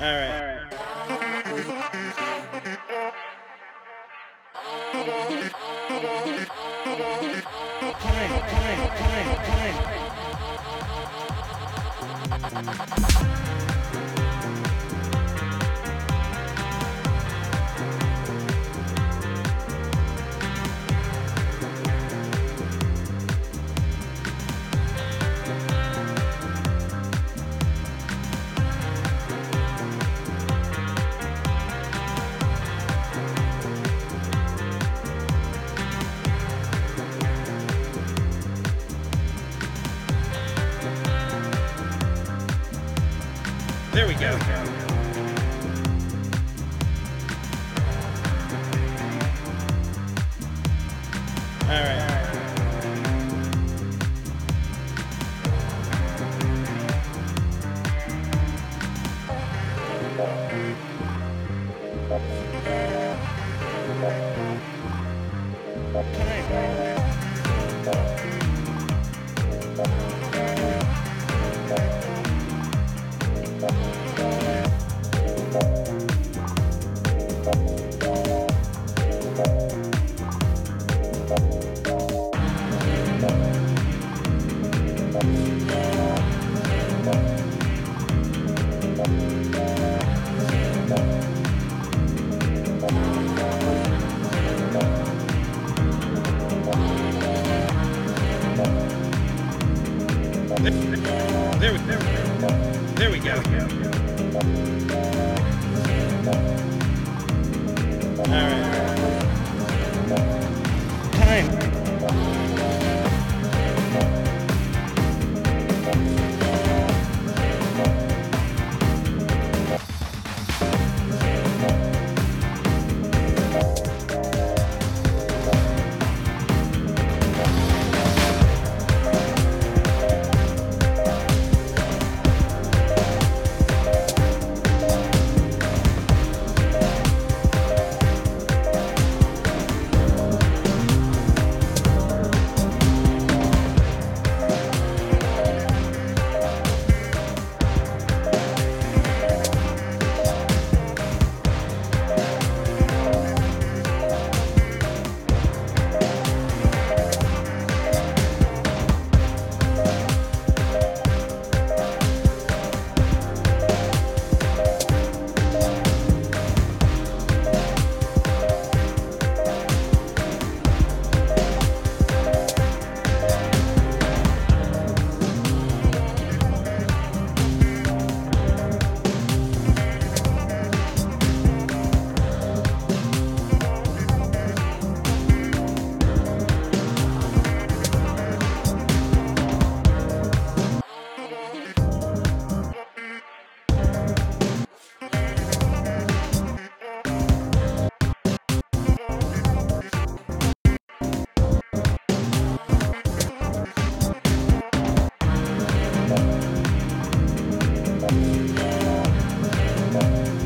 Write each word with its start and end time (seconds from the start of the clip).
All 0.00 0.04
right. 0.04 0.38
There 43.98 44.06
we 44.06 44.14
go. 44.14 44.30
All 51.64 51.82
right. 66.04 66.37
There, 101.58 101.60
there, 101.60 101.78
there, 101.78 101.98
there 102.94 103.10
we 103.10 103.18
go. 103.18 103.34
Thank 206.08 206.32
you. 210.32 210.37